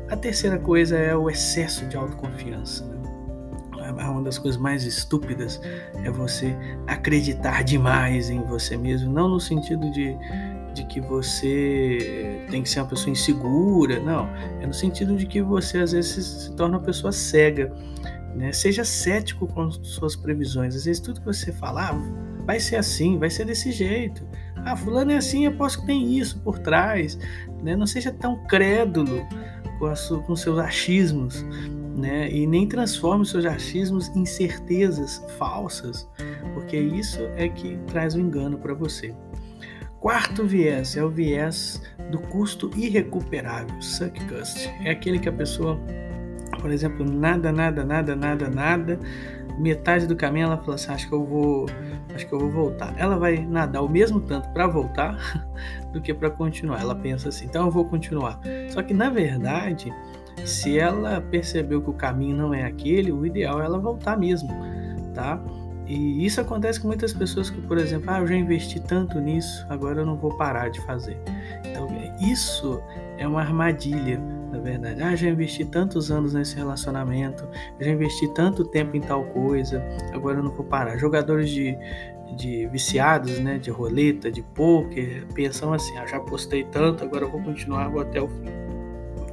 A 0.07 0.15
terceira 0.15 0.59
coisa 0.59 0.97
é 0.97 1.15
o 1.15 1.31
excesso 1.31 1.87
de 1.87 1.97
autoconfiança. 1.97 2.94
Né? 3.95 4.03
Uma 4.03 4.21
das 4.21 4.37
coisas 4.37 4.59
mais 4.59 4.83
estúpidas 4.83 5.59
é 6.03 6.11
você 6.11 6.55
acreditar 6.87 7.63
demais 7.63 8.29
em 8.29 8.41
você 8.43 8.77
mesmo, 8.77 9.11
não 9.11 9.27
no 9.27 9.39
sentido 9.39 9.91
de 9.91 10.15
de 10.75 10.83
que 10.83 10.99
você 10.99 12.45
tem 12.51 12.61
que 12.61 12.69
ser 12.69 12.81
uma 12.81 12.87
pessoa 12.87 13.09
insegura, 13.09 13.99
não. 14.01 14.27
É 14.61 14.67
no 14.67 14.73
sentido 14.73 15.15
de 15.15 15.25
que 15.25 15.41
você 15.41 15.79
às 15.79 15.93
vezes 15.93 16.25
se 16.25 16.55
torna 16.55 16.77
uma 16.77 16.83
pessoa 16.83 17.11
cega. 17.13 17.73
Né? 18.35 18.51
Seja 18.51 18.83
cético 18.83 19.47
com 19.47 19.71
suas 19.71 20.15
previsões. 20.15 20.75
Às 20.75 20.83
vezes 20.85 21.01
tudo 21.01 21.21
que 21.21 21.25
você 21.25 21.53
falar 21.53 21.93
ah, 21.93 22.43
vai 22.45 22.59
ser 22.59 22.75
assim, 22.75 23.17
vai 23.17 23.29
ser 23.29 23.45
desse 23.45 23.71
jeito. 23.71 24.27
Ah, 24.57 24.75
fulano 24.75 25.11
é 25.11 25.17
assim, 25.17 25.45
eu 25.45 25.53
posso 25.53 25.79
que 25.79 25.85
tem 25.87 26.17
isso 26.17 26.39
por 26.41 26.59
trás. 26.59 27.17
Né? 27.63 27.75
Não 27.75 27.87
seja 27.87 28.11
tão 28.11 28.43
crédulo 28.43 29.25
com, 29.79 29.95
sua, 29.95 30.19
com 30.19 30.35
seus 30.35 30.59
achismos. 30.59 31.45
Né? 31.95 32.29
E 32.29 32.45
nem 32.45 32.67
transforme 32.67 33.23
os 33.23 33.29
seus 33.29 33.45
achismos 33.45 34.09
em 34.15 34.25
certezas 34.25 35.23
falsas, 35.37 36.09
porque 36.53 36.77
isso 36.77 37.21
é 37.37 37.47
que 37.47 37.77
traz 37.87 38.15
o 38.15 38.17
um 38.17 38.21
engano 38.21 38.57
para 38.57 38.73
você. 38.73 39.15
Quarto 40.05 40.45
viés 40.45 40.97
é 40.97 41.03
o 41.03 41.09
viés 41.09 41.81
do 42.11 42.19
custo 42.19 42.69
irrecuperável, 42.75 43.81
sunk 43.81 44.23
cost. 44.25 44.69
É 44.83 44.91
aquele 44.91 45.17
que 45.17 45.29
a 45.29 45.33
pessoa, 45.33 45.79
por 46.59 46.69
exemplo, 46.69 47.03
nada, 47.03 47.51
nada, 47.51 47.83
nada, 47.83 48.15
nada, 48.15 48.47
nada, 48.47 48.99
metade 49.57 50.05
do 50.05 50.15
caminho 50.15 50.45
ela 50.45 50.57
fala 50.57 50.75
assim, 50.75 50.91
acho 50.91 51.07
que 51.07 51.13
eu 51.13 51.25
vou, 51.25 51.65
acho 52.13 52.27
que 52.27 52.33
eu 52.33 52.39
vou 52.39 52.51
voltar. 52.51 52.93
Ela 52.97 53.17
vai 53.17 53.45
nadar 53.45 53.81
o 53.81 53.89
mesmo 53.89 54.19
tanto 54.19 54.47
para 54.49 54.67
voltar 54.67 55.17
do 55.91 56.01
que 56.01 56.13
para 56.13 56.29
continuar. 56.29 56.81
Ela 56.81 56.95
pensa 56.95 57.29
assim, 57.29 57.45
então 57.45 57.65
eu 57.65 57.71
vou 57.71 57.85
continuar. 57.85 58.39
Só 58.69 58.83
que 58.83 58.93
na 58.93 59.09
verdade, 59.09 59.91
se 60.43 60.77
ela 60.77 61.21
percebeu 61.21 61.81
que 61.81 61.89
o 61.89 61.93
caminho 61.93 62.35
não 62.35 62.53
é 62.53 62.63
aquele, 62.63 63.11
o 63.11 63.25
ideal 63.25 63.61
é 63.61 63.65
ela 63.65 63.79
voltar 63.79 64.17
mesmo, 64.17 64.49
tá? 65.13 65.41
E 65.87 66.25
isso 66.25 66.41
acontece 66.41 66.79
com 66.79 66.87
muitas 66.87 67.13
pessoas 67.13 67.49
que, 67.49 67.61
por 67.61 67.77
exemplo, 67.77 68.09
ah, 68.09 68.19
eu 68.19 68.27
já 68.27 68.35
investi 68.35 68.79
tanto 68.79 69.19
nisso, 69.19 69.65
agora 69.69 70.01
eu 70.01 70.05
não 70.05 70.15
vou 70.15 70.35
parar 70.35 70.69
de 70.69 70.81
fazer. 70.81 71.17
Então, 71.63 71.87
isso 72.19 72.81
é 73.17 73.27
uma 73.27 73.41
armadilha, 73.41 74.19
na 74.51 74.57
verdade. 74.57 75.03
Ah, 75.03 75.15
já 75.15 75.29
investi 75.29 75.63
tantos 75.63 76.11
anos 76.11 76.33
nesse 76.33 76.55
relacionamento, 76.55 77.47
já 77.79 77.91
investi 77.91 78.27
tanto 78.33 78.65
tempo 78.65 78.97
em 78.97 79.01
tal 79.01 79.25
coisa, 79.25 79.83
agora 80.11 80.39
eu 80.39 80.43
não 80.43 80.51
vou 80.51 80.65
parar. 80.65 80.97
Jogadores 80.97 81.51
de, 81.51 81.77
de 82.35 82.65
viciados, 82.67 83.39
né, 83.39 83.59
de 83.59 83.69
roleta, 83.69 84.31
de 84.31 84.41
poker, 84.41 85.27
pensam 85.35 85.71
assim: 85.71 85.95
ah, 85.99 86.07
já 86.07 86.19
postei 86.19 86.63
tanto, 86.63 87.03
agora 87.03 87.25
eu 87.25 87.29
vou 87.29 87.41
continuar, 87.43 87.89
vou 87.89 88.01
até 88.01 88.19
o 88.19 88.27
fim. 88.27 88.64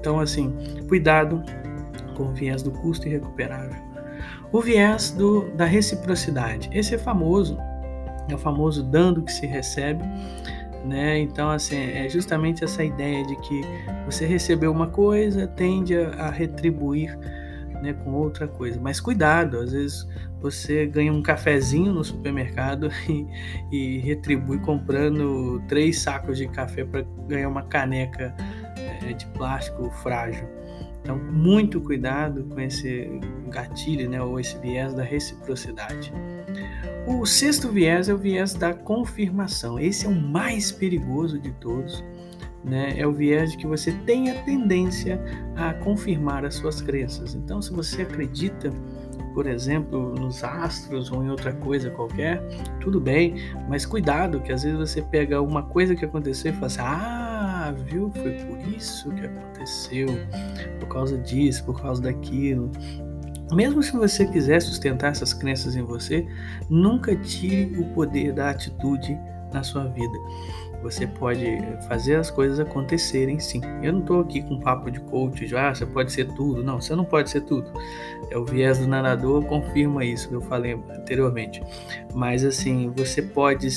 Então, 0.03 0.19
assim, 0.19 0.53
cuidado 0.89 1.45
com 2.17 2.25
o 2.25 2.33
viés 2.35 2.61
do 2.61 2.73
custo 2.73 3.07
irrecuperável. 3.07 3.81
O 4.51 4.61
viés 4.61 5.13
do, 5.13 5.49
da 5.53 5.65
reciprocidade. 5.65 6.69
Esse 6.73 6.97
é 6.97 6.99
famoso, 6.99 7.57
é 8.29 8.35
o 8.35 8.39
famoso 8.39 8.83
dando 8.83 9.23
que 9.23 9.33
se 9.33 9.47
recebe. 9.47 10.03
Né? 10.85 11.21
Então, 11.21 11.51
assim, 11.51 11.77
é 11.77 12.09
justamente 12.09 12.65
essa 12.65 12.83
ideia 12.83 13.25
de 13.25 13.37
que 13.43 13.61
você 14.05 14.27
recebeu 14.27 14.73
uma 14.73 14.89
coisa, 14.89 15.47
tende 15.47 15.97
a, 15.97 16.09
a 16.25 16.31
retribuir 16.31 17.17
né, 17.81 17.93
com 17.93 18.11
outra 18.15 18.49
coisa. 18.49 18.81
Mas 18.81 18.99
cuidado, 18.99 19.59
às 19.59 19.71
vezes 19.71 20.05
você 20.41 20.85
ganha 20.85 21.13
um 21.13 21.23
cafezinho 21.23 21.93
no 21.93 22.03
supermercado 22.03 22.91
e, 23.09 23.25
e 23.71 23.99
retribui 23.99 24.59
comprando 24.59 25.63
três 25.69 26.01
sacos 26.01 26.39
de 26.39 26.49
café 26.49 26.85
para 26.85 27.03
ganhar 27.29 27.49
uma 27.49 27.63
caneca 27.63 28.35
de 29.03 29.27
plástico 29.27 29.91
frágil. 30.03 30.47
Então, 31.03 31.19
muito 31.19 31.81
cuidado 31.81 32.45
com 32.45 32.61
esse 32.61 33.21
gatilho, 33.49 34.09
né, 34.09 34.23
ou 34.23 34.39
esse 34.39 34.57
viés 34.59 34.95
da 34.95 35.03
reciprocidade. 35.03 36.13
O 37.07 37.27
sexto 37.27 37.69
viés 37.69 38.09
é 38.09 38.15
o 38.15 38.19
viés 38.19 38.55
da 38.55 38.73
confirmação. 38.73 39.79
Esse 39.79 40.07
é 40.07 40.09
o 40.09 40.15
mais 40.15 40.71
perigoso 40.71 41.39
de 41.39 41.51
todos. 41.55 42.05
Né? 42.65 42.95
É 42.97 43.05
o 43.05 43.13
viés 43.13 43.51
de 43.51 43.57
que 43.57 43.67
você 43.67 43.91
tem 44.07 44.31
a 44.31 44.41
tendência 44.45 45.21
a 45.57 45.75
confirmar 45.75 46.45
as 46.45 46.55
suas 46.55 46.81
crenças. 46.81 47.35
Então, 47.35 47.61
se 47.61 47.73
você 47.73 48.03
acredita, 48.03 48.71
por 49.35 49.49
exemplo, 49.49 50.15
nos 50.15 50.45
astros 50.45 51.11
ou 51.11 51.25
em 51.25 51.31
outra 51.31 51.53
coisa 51.53 51.91
qualquer, 51.91 52.41
tudo 52.81 53.01
bem, 53.01 53.35
mas 53.69 53.85
cuidado, 53.85 54.41
que 54.41 54.53
às 54.53 54.63
vezes 54.63 54.79
você 54.79 55.03
pega 55.03 55.43
uma 55.43 55.65
coisa 55.65 55.97
que 55.97 56.05
aconteceu 56.05 56.53
e 56.53 56.55
fala 56.55 56.67
assim: 56.67 56.81
ah, 56.81 57.32
viu? 57.71 58.11
Foi 58.11 58.33
por 58.33 58.59
isso 58.69 59.11
que 59.13 59.27
aconteceu, 59.27 60.09
por 60.81 60.89
causa 60.89 61.17
disso, 61.19 61.65
por 61.65 61.81
causa 61.81 62.03
daquilo. 62.03 62.71
Mesmo 63.53 63.83
se 63.83 63.93
você 63.93 64.27
quiser 64.27 64.61
sustentar 64.61 65.13
essas 65.13 65.35
crenças 65.35 65.77
em 65.77 65.83
você, 65.83 66.27
nunca 66.71 67.15
tire 67.15 67.79
o 67.79 67.85
poder 67.95 68.33
da 68.33 68.51
atitude 68.51 69.17
na 69.53 69.63
sua 69.63 69.85
vida. 69.85 70.19
Você 70.83 71.07
pode 71.07 71.47
fazer 71.87 72.17
as 72.17 72.31
coisas 72.31 72.59
acontecerem 72.59 73.39
sim. 73.39 73.61
Eu 73.83 73.93
não 73.93 74.01
estou 74.01 74.21
aqui 74.21 74.43
com 74.43 74.59
papo 74.59 74.91
de 74.91 74.99
coach, 75.01 75.47
de 75.47 75.57
ah, 75.57 75.73
você 75.73 75.87
pode 75.87 76.11
ser 76.11 76.27
tudo. 76.33 76.63
Não, 76.63 76.81
você 76.81 76.97
não 76.97 77.05
pode 77.05 77.31
ser 77.31 77.43
tudo. 77.43 77.71
É 78.31 78.37
o 78.37 78.45
viés 78.45 78.79
do 78.79 78.89
nadador 78.89 79.45
confirma 79.45 80.05
isso 80.05 80.29
que 80.29 80.35
eu 80.35 80.41
falei 80.41 80.73
anteriormente. 80.73 81.63
Mas 82.15 82.45
assim, 82.45 82.93
você 82.97 83.23
pode, 83.23 83.69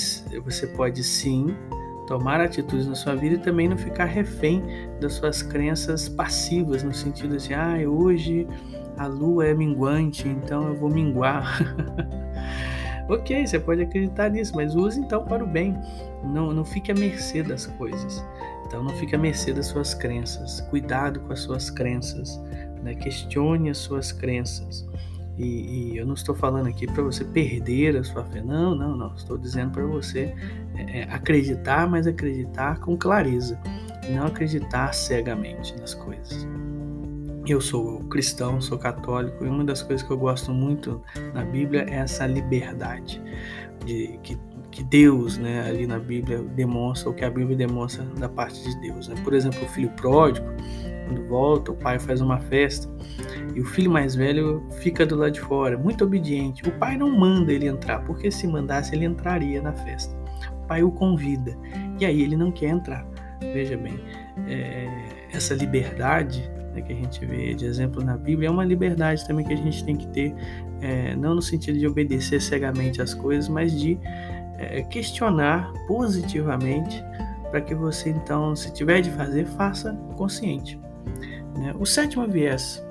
você 0.43 0.65
pode 0.67 1.03
sim 1.03 1.55
tomar 2.07 2.39
atitudes 2.39 2.87
na 2.87 2.95
sua 2.95 3.15
vida 3.15 3.35
e 3.35 3.39
também 3.39 3.67
não 3.67 3.77
ficar 3.77 4.05
refém 4.05 4.63
das 4.99 5.13
suas 5.13 5.41
crenças 5.41 6.07
passivas, 6.07 6.83
no 6.83 6.93
sentido 6.93 7.35
assim, 7.35 7.53
ah, 7.53 7.77
hoje 7.87 8.47
a 8.97 9.07
lua 9.07 9.47
é 9.47 9.53
minguante, 9.53 10.27
então 10.27 10.67
eu 10.67 10.75
vou 10.75 10.89
minguar. 10.89 11.59
ok, 13.09 13.45
você 13.45 13.59
pode 13.59 13.81
acreditar 13.81 14.29
nisso, 14.29 14.53
mas 14.55 14.75
use 14.75 14.99
então 14.99 15.25
para 15.25 15.43
o 15.43 15.47
bem. 15.47 15.75
Não, 16.23 16.53
não 16.53 16.63
fique 16.63 16.91
à 16.91 16.95
mercê 16.95 17.43
das 17.43 17.65
coisas. 17.65 18.23
Então 18.65 18.83
não 18.83 18.91
fique 18.91 19.15
à 19.15 19.19
mercê 19.19 19.53
das 19.53 19.67
suas 19.67 19.93
crenças. 19.93 20.61
Cuidado 20.69 21.19
com 21.21 21.33
as 21.33 21.41
suas 21.41 21.69
crenças. 21.69 22.39
Né? 22.81 22.95
Questione 22.95 23.69
as 23.69 23.77
suas 23.77 24.11
crenças. 24.11 24.87
E, 25.37 25.91
e 25.91 25.97
eu 25.97 26.05
não 26.05 26.13
estou 26.13 26.33
falando 26.33 26.67
aqui 26.67 26.87
para 26.87 27.03
você 27.03 27.25
perder 27.25 27.97
a 27.97 28.03
sua 28.03 28.23
fé. 28.23 28.41
Não, 28.41 28.73
não, 28.73 28.95
não. 28.95 29.13
Estou 29.15 29.37
dizendo 29.37 29.71
para 29.71 29.85
você 29.85 30.33
é, 30.77 31.03
acreditar, 31.03 31.89
mas 31.89 32.07
acreditar 32.07 32.79
com 32.79 32.97
clareza. 32.97 33.59
Não 34.09 34.27
acreditar 34.27 34.93
cegamente 34.93 35.75
nas 35.79 35.93
coisas. 35.93 36.47
Eu 37.47 37.61
sou 37.61 37.99
cristão, 38.05 38.59
sou 38.59 38.77
católico, 38.77 39.45
e 39.45 39.47
uma 39.47 39.63
das 39.63 39.81
coisas 39.81 40.05
que 40.05 40.11
eu 40.11 40.17
gosto 40.17 40.51
muito 40.51 41.01
na 41.33 41.43
Bíblia 41.43 41.85
é 41.87 41.95
essa 41.95 42.25
liberdade 42.25 43.21
de 43.85 44.19
que, 44.23 44.37
que 44.71 44.83
Deus, 44.83 45.37
né, 45.37 45.67
ali 45.67 45.85
na 45.85 45.99
Bíblia 45.99 46.41
demonstra, 46.41 47.09
o 47.09 47.13
que 47.13 47.23
a 47.23 47.29
Bíblia 47.29 47.55
demonstra 47.55 48.03
da 48.17 48.27
parte 48.27 48.63
de 48.63 48.79
Deus. 48.81 49.07
Né? 49.07 49.15
Por 49.23 49.33
exemplo, 49.33 49.63
o 49.63 49.67
filho 49.67 49.89
pródigo, 49.91 50.47
quando 51.05 51.27
volta, 51.27 51.71
o 51.71 51.75
pai 51.75 51.99
faz 51.99 52.19
uma 52.19 52.39
festa 52.39 52.89
e 53.53 53.61
o 53.61 53.65
filho 53.65 53.91
mais 53.91 54.15
velho 54.15 54.63
fica 54.79 55.05
do 55.05 55.15
lado 55.15 55.31
de 55.31 55.41
fora, 55.41 55.77
muito 55.77 56.03
obediente. 56.03 56.67
O 56.67 56.71
pai 56.73 56.97
não 56.97 57.09
manda 57.15 57.53
ele 57.53 57.67
entrar, 57.67 57.99
porque 58.05 58.31
se 58.31 58.47
mandasse 58.47 58.95
ele 58.95 59.05
entraria 59.05 59.61
na 59.61 59.71
festa. 59.71 60.15
Pai 60.67 60.83
o 60.83 60.91
convida 60.91 61.57
e 61.99 62.05
aí 62.05 62.21
ele 62.21 62.35
não 62.35 62.51
quer 62.51 62.69
entrar. 62.69 63.05
Veja 63.53 63.77
bem, 63.77 63.99
é, 64.47 64.87
essa 65.31 65.53
liberdade 65.53 66.49
né, 66.73 66.81
que 66.81 66.91
a 66.91 66.95
gente 66.95 67.25
vê 67.25 67.53
de 67.53 67.65
exemplo 67.65 68.03
na 68.03 68.17
Bíblia, 68.17 68.49
é 68.49 68.51
uma 68.51 68.65
liberdade 68.65 69.25
também 69.25 69.45
que 69.45 69.53
a 69.53 69.57
gente 69.57 69.83
tem 69.83 69.95
que 69.95 70.07
ter, 70.07 70.35
é, 70.81 71.15
não 71.15 71.35
no 71.35 71.41
sentido 71.41 71.79
de 71.79 71.87
obedecer 71.87 72.41
cegamente 72.41 73.01
às 73.01 73.13
coisas, 73.13 73.47
mas 73.47 73.71
de 73.71 73.97
é, 74.57 74.81
questionar 74.83 75.71
positivamente 75.87 77.03
para 77.49 77.61
que 77.61 77.73
você 77.73 78.09
então, 78.09 78.55
se 78.55 78.73
tiver 78.73 79.01
de 79.01 79.09
fazer, 79.11 79.45
faça 79.45 79.93
consciente. 80.17 80.79
Né? 81.57 81.73
O 81.79 81.85
sétimo 81.85 82.27
viés, 82.27 82.85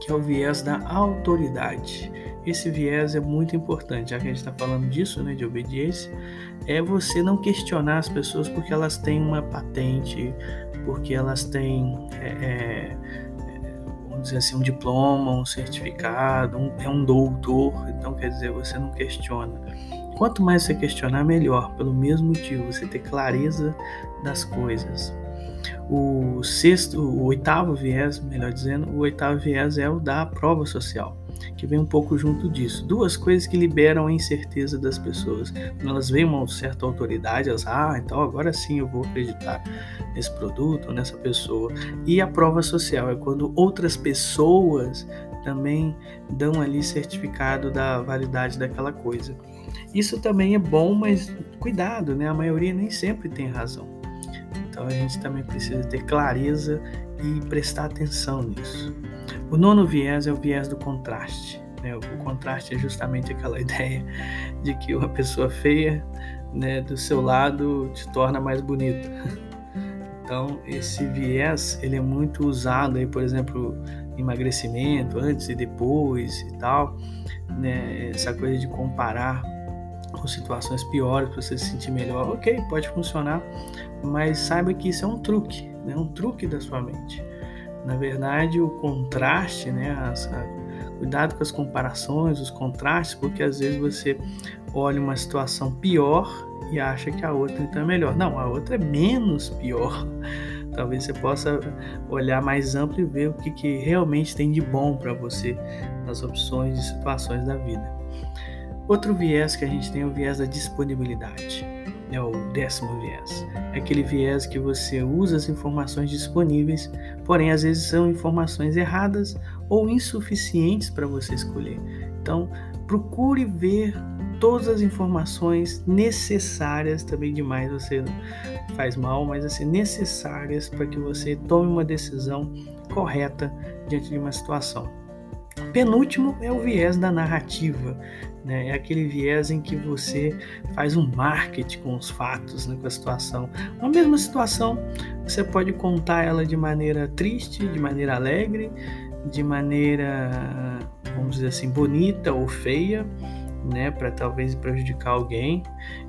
que 0.00 0.12
é 0.12 0.14
o 0.14 0.20
viés 0.20 0.62
da 0.62 0.80
autoridade. 0.88 2.12
Esse 2.46 2.70
viés 2.70 3.14
é 3.14 3.20
muito 3.20 3.54
importante, 3.54 4.10
já 4.10 4.18
que 4.18 4.24
a 4.24 4.28
gente 4.28 4.38
está 4.38 4.52
falando 4.52 4.88
disso, 4.88 5.22
né, 5.22 5.34
de 5.34 5.44
obediência, 5.44 6.10
é 6.70 6.80
você 6.80 7.20
não 7.20 7.36
questionar 7.36 7.98
as 7.98 8.08
pessoas 8.08 8.48
porque 8.48 8.72
elas 8.72 8.96
têm 8.96 9.20
uma 9.20 9.42
patente, 9.42 10.32
porque 10.84 11.14
elas 11.14 11.42
têm, 11.42 12.08
é, 12.12 12.28
é, 12.28 12.96
vamos 14.08 14.22
dizer 14.22 14.36
assim, 14.36 14.54
um 14.54 14.60
diploma, 14.60 15.32
um 15.32 15.44
certificado, 15.44 16.56
um, 16.56 16.72
é 16.78 16.88
um 16.88 17.04
doutor, 17.04 17.74
então 17.88 18.14
quer 18.14 18.28
dizer, 18.28 18.52
você 18.52 18.78
não 18.78 18.92
questiona. 18.92 19.60
Quanto 20.16 20.42
mais 20.42 20.62
você 20.62 20.74
questionar, 20.74 21.24
melhor, 21.24 21.74
pelo 21.74 21.92
mesmo 21.92 22.28
motivo, 22.28 22.70
você 22.70 22.86
ter 22.86 23.00
clareza 23.00 23.74
das 24.22 24.44
coisas. 24.44 25.12
O 25.90 26.40
sexto, 26.44 27.00
o 27.00 27.24
oitavo 27.24 27.74
viés, 27.74 28.20
melhor 28.20 28.52
dizendo, 28.52 28.88
o 28.90 28.98
oitavo 28.98 29.40
viés 29.40 29.76
é 29.76 29.88
o 29.88 29.98
da 29.98 30.24
prova 30.24 30.64
social 30.66 31.19
que 31.56 31.66
vem 31.66 31.78
um 31.78 31.86
pouco 31.86 32.16
junto 32.16 32.48
disso. 32.48 32.86
Duas 32.86 33.16
coisas 33.16 33.46
que 33.46 33.56
liberam 33.56 34.06
a 34.06 34.12
incerteza 34.12 34.78
das 34.78 34.98
pessoas. 34.98 35.50
Quando 35.50 35.88
elas 35.88 36.10
veem 36.10 36.24
uma 36.24 36.46
certa 36.48 36.86
autoridade, 36.86 37.48
elas, 37.48 37.66
ah, 37.66 38.00
então 38.02 38.20
agora 38.20 38.52
sim 38.52 38.78
eu 38.78 38.86
vou 38.86 39.02
acreditar 39.04 39.62
nesse 40.14 40.30
produto 40.36 40.88
ou 40.88 40.94
nessa 40.94 41.16
pessoa. 41.16 41.72
E 42.06 42.20
a 42.20 42.26
prova 42.26 42.62
social 42.62 43.10
é 43.10 43.14
quando 43.14 43.52
outras 43.56 43.96
pessoas 43.96 45.06
também 45.44 45.96
dão 46.30 46.60
ali 46.60 46.82
certificado 46.82 47.70
da 47.70 48.00
validade 48.02 48.58
daquela 48.58 48.92
coisa. 48.92 49.34
Isso 49.94 50.20
também 50.20 50.54
é 50.54 50.58
bom, 50.58 50.94
mas 50.94 51.34
cuidado, 51.58 52.14
né? 52.14 52.28
A 52.28 52.34
maioria 52.34 52.72
nem 52.72 52.90
sempre 52.90 53.28
tem 53.28 53.48
razão. 53.48 53.88
Então 54.68 54.86
a 54.86 54.90
gente 54.90 55.20
também 55.20 55.42
precisa 55.42 55.82
ter 55.84 56.04
clareza 56.04 56.80
e 57.22 57.40
prestar 57.46 57.86
atenção 57.86 58.42
nisso. 58.42 58.94
O 59.50 59.56
nono 59.56 59.84
viés 59.84 60.26
é 60.26 60.32
o 60.32 60.36
viés 60.36 60.68
do 60.68 60.76
contraste. 60.76 61.60
Né? 61.82 61.96
O 61.96 62.24
contraste 62.24 62.74
é 62.74 62.78
justamente 62.78 63.32
aquela 63.32 63.58
ideia 63.60 64.04
de 64.62 64.74
que 64.74 64.94
uma 64.94 65.08
pessoa 65.08 65.50
feia 65.50 66.04
né, 66.52 66.80
do 66.80 66.96
seu 66.96 67.20
lado 67.20 67.90
te 67.92 68.08
torna 68.12 68.40
mais 68.40 68.60
bonita. 68.60 69.08
Então, 70.22 70.60
esse 70.64 71.04
viés 71.06 71.80
ele 71.82 71.96
é 71.96 72.00
muito 72.00 72.46
usado 72.46 72.98
aí, 72.98 73.06
por 73.06 73.22
exemplo, 73.22 73.76
emagrecimento, 74.16 75.18
antes 75.18 75.48
e 75.48 75.56
depois 75.56 76.40
e 76.42 76.58
tal. 76.58 76.96
Né? 77.58 78.10
Essa 78.10 78.32
coisa 78.32 78.56
de 78.56 78.68
comparar 78.68 79.42
com 80.12 80.26
situações 80.28 80.84
piores 80.84 81.28
para 81.30 81.42
você 81.42 81.58
se 81.58 81.66
sentir 81.66 81.90
melhor. 81.90 82.28
Ok, 82.28 82.60
pode 82.68 82.88
funcionar, 82.90 83.42
mas 84.04 84.38
saiba 84.38 84.72
que 84.72 84.90
isso 84.90 85.04
é 85.04 85.08
um 85.08 85.18
truque, 85.18 85.68
né? 85.84 85.96
um 85.96 86.06
truque 86.06 86.46
da 86.46 86.60
sua 86.60 86.80
mente. 86.80 87.24
Na 87.84 87.96
verdade, 87.96 88.60
o 88.60 88.68
contraste, 88.68 89.70
né? 89.70 89.92
As, 89.92 90.26
a, 90.26 90.44
cuidado 90.98 91.34
com 91.34 91.42
as 91.42 91.50
comparações, 91.50 92.40
os 92.40 92.50
contrastes, 92.50 93.14
porque 93.14 93.42
às 93.42 93.58
vezes 93.58 93.78
você 93.78 94.18
olha 94.74 95.00
uma 95.00 95.16
situação 95.16 95.72
pior 95.72 96.28
e 96.70 96.78
acha 96.78 97.10
que 97.10 97.24
a 97.24 97.32
outra 97.32 97.62
então 97.62 97.82
é 97.82 97.84
melhor. 97.84 98.16
Não, 98.16 98.38
a 98.38 98.46
outra 98.46 98.74
é 98.74 98.78
menos 98.78 99.50
pior. 99.50 100.06
Talvez 100.74 101.04
você 101.04 101.12
possa 101.14 101.58
olhar 102.08 102.40
mais 102.40 102.74
amplo 102.76 103.00
e 103.00 103.04
ver 103.04 103.30
o 103.30 103.32
que, 103.34 103.50
que 103.50 103.78
realmente 103.78 104.36
tem 104.36 104.52
de 104.52 104.60
bom 104.60 104.96
para 104.96 105.12
você 105.12 105.56
nas 106.06 106.22
opções 106.22 106.78
e 106.78 106.82
situações 106.82 107.44
da 107.44 107.56
vida. 107.56 108.00
Outro 108.86 109.14
viés 109.14 109.56
que 109.56 109.64
a 109.64 109.68
gente 109.68 109.90
tem 109.90 110.02
é 110.02 110.06
o 110.06 110.10
viés 110.10 110.38
da 110.38 110.44
disponibilidade 110.44 111.79
é 112.12 112.20
o 112.20 112.32
décimo 112.52 113.00
viés. 113.00 113.46
É 113.72 113.78
aquele 113.78 114.02
viés 114.02 114.46
que 114.46 114.58
você 114.58 115.02
usa 115.02 115.36
as 115.36 115.48
informações 115.48 116.10
disponíveis, 116.10 116.90
porém 117.24 117.50
às 117.50 117.62
vezes 117.62 117.88
são 117.88 118.10
informações 118.10 118.76
erradas 118.76 119.36
ou 119.68 119.88
insuficientes 119.88 120.90
para 120.90 121.06
você 121.06 121.34
escolher. 121.34 121.80
Então, 122.20 122.50
procure 122.86 123.44
ver 123.44 123.94
todas 124.40 124.68
as 124.68 124.80
informações 124.80 125.84
necessárias, 125.86 127.04
também 127.04 127.32
demais 127.32 127.70
você 127.70 128.02
faz 128.74 128.96
mal, 128.96 129.24
mas 129.24 129.44
assim, 129.44 129.64
necessárias 129.64 130.68
para 130.68 130.86
que 130.86 130.98
você 130.98 131.36
tome 131.36 131.70
uma 131.70 131.84
decisão 131.84 132.52
correta 132.92 133.52
diante 133.88 134.08
de 134.08 134.18
uma 134.18 134.32
situação. 134.32 134.99
Penúltimo 135.72 136.36
é 136.40 136.50
o 136.50 136.60
viés 136.60 136.96
da 136.96 137.10
narrativa. 137.10 137.96
Né? 138.44 138.68
É 138.68 138.72
aquele 138.72 139.06
viés 139.06 139.50
em 139.50 139.60
que 139.60 139.76
você 139.76 140.36
faz 140.74 140.96
um 140.96 141.06
marketing 141.14 141.80
com 141.80 141.96
os 141.96 142.10
fatos, 142.10 142.66
né? 142.66 142.76
com 142.80 142.86
a 142.86 142.90
situação. 142.90 143.50
A 143.80 143.88
mesma 143.88 144.16
situação, 144.18 144.78
você 145.24 145.44
pode 145.44 145.72
contar 145.72 146.24
ela 146.24 146.44
de 146.44 146.56
maneira 146.56 147.08
triste, 147.08 147.66
de 147.66 147.78
maneira 147.78 148.16
alegre, 148.16 148.70
de 149.30 149.42
maneira, 149.42 150.30
vamos 151.14 151.36
dizer 151.36 151.48
assim, 151.48 151.68
bonita 151.68 152.32
ou 152.32 152.48
feia, 152.48 153.06
né, 153.70 153.90
para 153.90 154.10
talvez 154.10 154.54
prejudicar 154.54 155.10
alguém. 155.10 155.62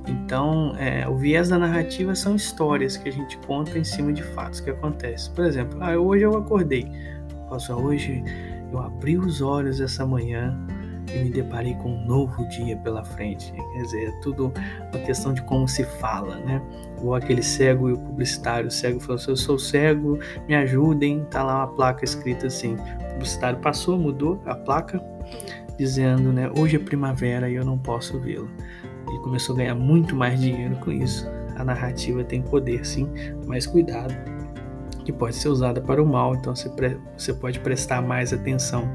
Então, 0.08 0.74
é, 0.77 1.08
o 1.08 1.18
viés 1.18 1.50
da 1.50 1.60
narrativa 1.60 2.15
são 2.15 2.36
histórias 2.36 2.96
que 2.96 3.10
a 3.10 3.12
gente 3.12 3.38
conta 3.39 3.77
em 3.77 3.84
cima 3.84 4.13
de 4.13 4.24
fatos 4.24 4.62
que 4.62 4.70
acontecem. 4.70 5.34
Por 5.34 5.44
exemplo, 5.44 5.77
ah, 5.82 5.98
hoje 5.98 6.24
eu 6.24 6.38
acordei, 6.38 6.88
Posso, 7.50 7.74
hoje 7.74 8.24
eu 8.71 8.79
abri 8.79 9.17
os 9.17 9.41
olhos 9.41 9.81
essa 9.81 10.05
manhã 10.05 10.57
e 11.13 11.23
me 11.23 11.29
deparei 11.29 11.73
com 11.75 11.89
um 11.89 12.05
novo 12.05 12.47
dia 12.47 12.77
pela 12.77 13.03
frente. 13.03 13.51
Quer 13.51 13.81
dizer, 13.81 14.07
é 14.09 14.11
tudo 14.21 14.53
uma 14.93 15.05
questão 15.05 15.33
de 15.33 15.41
como 15.43 15.67
se 15.67 15.83
fala, 15.83 16.37
né? 16.37 16.61
Ou 17.01 17.15
aquele 17.15 17.43
cego 17.43 17.89
e 17.89 17.93
o 17.93 17.97
publicitário. 17.97 18.67
O 18.67 18.71
cego 18.71 18.99
falou 18.99 19.15
assim: 19.15 19.31
Eu 19.31 19.37
sou 19.37 19.59
cego, 19.59 20.19
me 20.47 20.55
ajudem. 20.55 21.25
Tá 21.25 21.43
lá 21.43 21.57
uma 21.57 21.67
placa 21.67 22.05
escrita 22.05 22.47
assim. 22.47 22.75
O 22.75 23.13
publicitário 23.13 23.59
passou, 23.59 23.97
mudou 23.97 24.41
a 24.45 24.55
placa, 24.55 25.03
dizendo, 25.77 26.31
né? 26.31 26.49
Hoje 26.57 26.75
é 26.77 26.79
primavera 26.79 27.49
e 27.49 27.55
eu 27.55 27.65
não 27.65 27.77
posso 27.77 28.19
vê-lo. 28.19 28.49
E 29.11 29.19
começou 29.19 29.55
a 29.55 29.57
ganhar 29.57 29.75
muito 29.75 30.15
mais 30.15 30.39
dinheiro 30.39 30.75
com 30.77 30.91
isso. 30.91 31.27
A 31.57 31.63
narrativa 31.63 32.23
tem 32.23 32.41
poder, 32.41 32.85
sim, 32.85 33.09
mas 33.45 33.67
cuidado, 33.67 34.13
que 35.03 35.12
pode 35.12 35.36
ser 35.36 35.50
usada 35.50 35.81
para 35.81 36.01
o 36.01 36.05
mal, 36.05 36.36
então 36.36 36.55
você, 36.55 36.70
você 37.17 37.34
pode 37.34 37.60
prestar 37.60 38.01
mais 38.01 38.34
atenção 38.34 38.89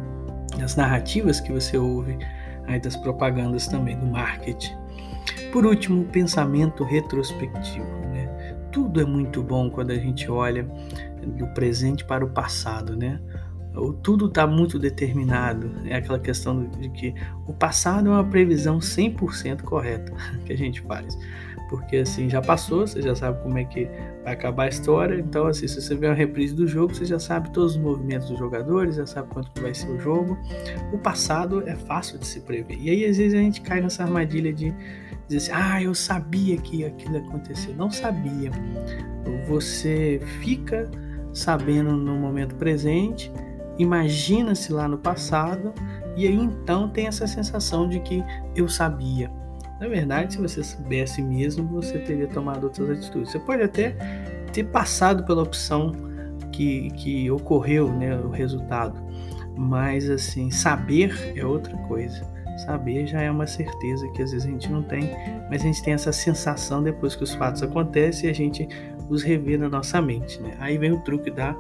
das 0.59 0.77
narrativas 0.77 1.41
que 1.41 1.53
você 1.53 1.77
ouve, 1.77 2.19
aí 2.67 2.81
das 2.81 2.97
propagandas 2.97 3.67
também, 3.67 3.99
do 3.99 4.07
marketing. 4.07 4.75
Por 5.53 5.65
último, 5.67 6.05
pensamento 6.05 6.85
retrospectivo. 6.85 7.87
Né? 8.13 8.57
Tudo 8.73 9.01
é 9.01 9.05
muito 9.05 9.43
bom 9.43 9.71
quando 9.71 9.91
a 9.91 9.97
gente 9.97 10.31
olha 10.31 10.69
do 11.27 11.47
presente 11.49 12.05
para 12.05 12.25
o 12.25 12.29
passado, 12.29 12.97
né? 12.97 13.21
Tudo 14.03 14.27
está 14.27 14.47
muito 14.47 14.79
determinado. 14.79 15.71
É 15.85 15.97
aquela 15.97 16.19
questão 16.19 16.67
de 16.69 16.89
que 16.91 17.15
o 17.47 17.53
passado 17.53 18.09
é 18.09 18.13
uma 18.13 18.25
previsão 18.25 18.79
100% 18.79 19.63
correta 19.63 20.13
que 20.47 20.53
a 20.53 20.57
gente 20.57 20.81
faz. 20.83 21.19
Porque 21.69 21.99
assim 21.99 22.29
já 22.29 22.41
passou, 22.41 22.87
você 22.87 23.03
já 23.03 23.15
sabe 23.15 23.43
como 23.43 23.59
é 23.59 23.65
que 23.65 23.89
vai 24.23 24.35
acabar 24.35 24.65
a 24.65 24.69
história. 24.69 25.19
Então, 25.19 25.47
assim, 25.47 25.67
se 25.67 25.81
você 25.81 25.95
vê 25.95 26.07
uma 26.07 26.15
reprise 26.15 26.55
do 26.55 26.67
jogo, 26.67 26.95
você 26.95 27.05
já 27.05 27.19
sabe 27.19 27.51
todos 27.51 27.73
os 27.77 27.81
movimentos 27.81 28.29
dos 28.29 28.39
jogadores, 28.39 28.97
já 28.97 29.07
sabe 29.07 29.29
quanto 29.29 29.61
vai 29.61 29.75
ser 29.75 29.91
o 29.91 29.99
jogo. 29.99 30.37
O 30.93 30.99
passado 30.99 31.67
é 31.69 31.75
fácil 31.75 32.19
de 32.19 32.27
se 32.27 32.41
prever. 32.41 32.79
E 32.81 32.91
aí, 32.91 33.05
às 33.05 33.17
vezes, 33.17 33.35
a 33.35 33.43
gente 33.43 33.61
cai 33.61 33.81
nessa 33.81 34.05
armadilha 34.05 34.53
de 34.53 34.73
dizer 35.29 35.53
assim: 35.53 35.63
ah, 35.63 35.83
eu 35.83 35.95
sabia 35.95 36.57
que 36.57 36.85
aquilo 36.85 37.15
ia 37.15 37.21
acontecer. 37.21 37.75
Não 37.77 37.91
sabia. 37.91 38.51
Você 39.49 40.21
fica 40.41 40.89
sabendo 41.33 41.93
no 41.93 42.15
momento 42.15 42.55
presente, 42.55 43.31
imagina-se 43.79 44.73
lá 44.73 44.89
no 44.89 44.97
passado, 44.97 45.73
e 46.17 46.27
aí 46.27 46.35
então 46.35 46.89
tem 46.89 47.07
essa 47.07 47.27
sensação 47.27 47.87
de 47.89 48.01
que 48.01 48.25
eu 48.55 48.69
sabia 48.69 49.31
na 49.81 49.89
verdade, 49.89 50.35
se 50.35 50.39
você 50.41 50.63
soubesse 50.63 51.23
mesmo, 51.23 51.67
você 51.67 51.99
teria 51.99 52.27
tomado 52.27 52.65
outras 52.65 52.91
atitudes. 52.91 53.31
Você 53.31 53.39
pode 53.39 53.63
até 53.63 53.95
ter 54.53 54.65
passado 54.65 55.25
pela 55.25 55.43
opção 55.43 55.93
que, 56.51 56.91
que 56.93 57.31
ocorreu, 57.31 57.93
né, 57.93 58.17
o 58.17 58.31
resultado. 58.31 58.99
Mas 59.57 60.09
assim, 60.09 60.51
saber 60.51 61.35
é 61.37 61.45
outra 61.45 61.77
coisa. 61.89 62.27
Saber 62.65 63.07
já 63.07 63.21
é 63.21 63.31
uma 63.31 63.47
certeza 63.47 64.09
que 64.13 64.23
às 64.23 64.33
vezes 64.33 64.47
a 64.47 64.51
gente 64.51 64.71
não 64.71 64.83
tem, 64.83 65.11
mas 65.51 65.61
a 65.61 65.65
gente 65.65 65.83
tem 65.83 65.93
essa 65.93 66.11
sensação 66.11 66.83
depois 66.83 67.15
que 67.15 67.23
os 67.23 67.35
fatos 67.35 67.63
acontecem 67.63 68.29
e 68.29 68.33
a 68.33 68.35
gente 68.35 68.67
os 69.11 69.23
revê 69.23 69.59
na 69.59 69.69
nossa 69.69 70.01
mente. 70.01 70.41
Né? 70.41 70.53
Aí 70.59 70.79
vem 70.79 70.93
o 70.93 71.01
truque 71.01 71.31
da, 71.31 71.55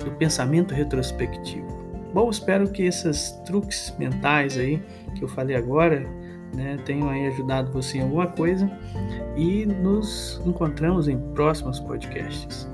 do 0.00 0.10
pensamento 0.18 0.74
retrospectivo. 0.74 1.66
Bom, 2.12 2.28
espero 2.28 2.68
que 2.68 2.82
esses 2.82 3.30
truques 3.44 3.94
mentais 3.98 4.58
aí 4.58 4.82
que 5.14 5.22
eu 5.22 5.28
falei 5.28 5.56
agora 5.56 6.04
né, 6.54 6.78
tenham 6.84 7.08
aí 7.08 7.26
ajudado 7.26 7.72
você 7.72 7.98
em 7.98 8.02
alguma 8.02 8.26
coisa 8.26 8.70
e 9.36 9.66
nos 9.66 10.40
encontramos 10.44 11.08
em 11.08 11.18
próximos 11.34 11.80
podcasts. 11.80 12.71